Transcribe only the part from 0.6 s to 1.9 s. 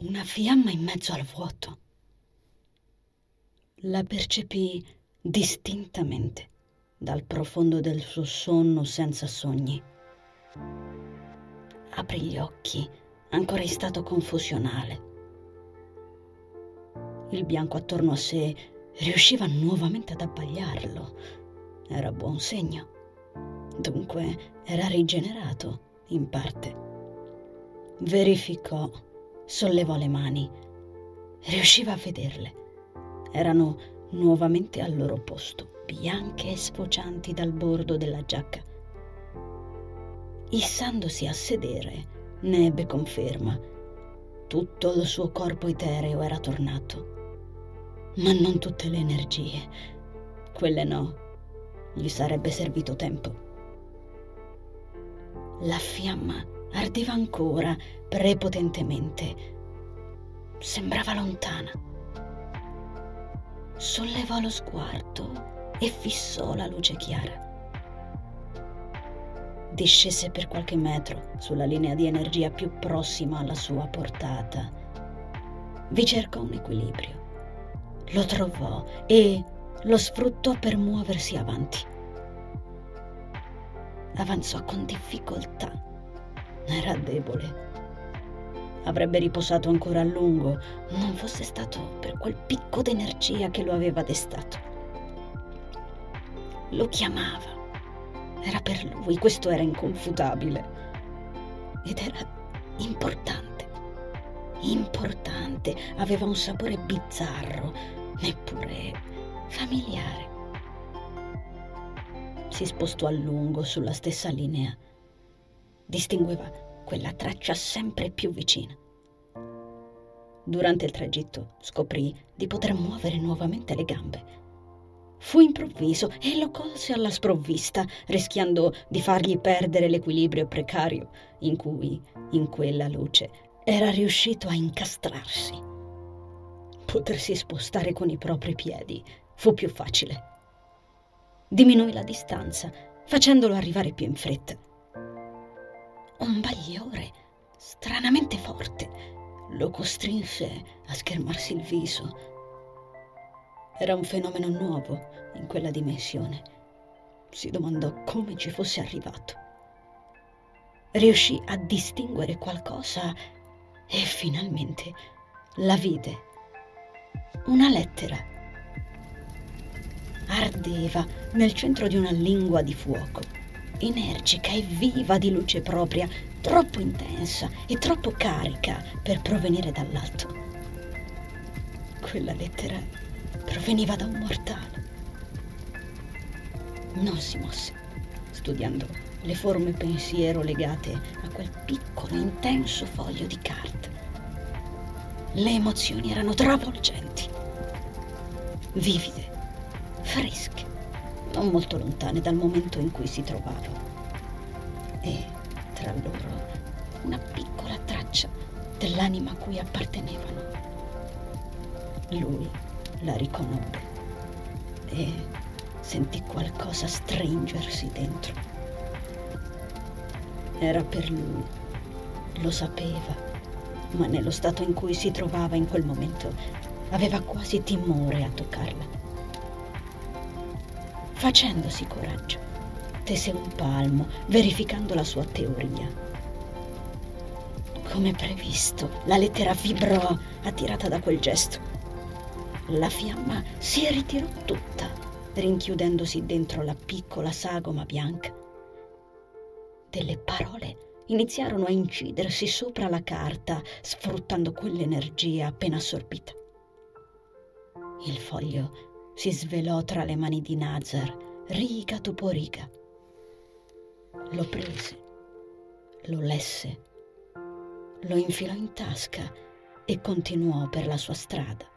in mezzo al vuoto.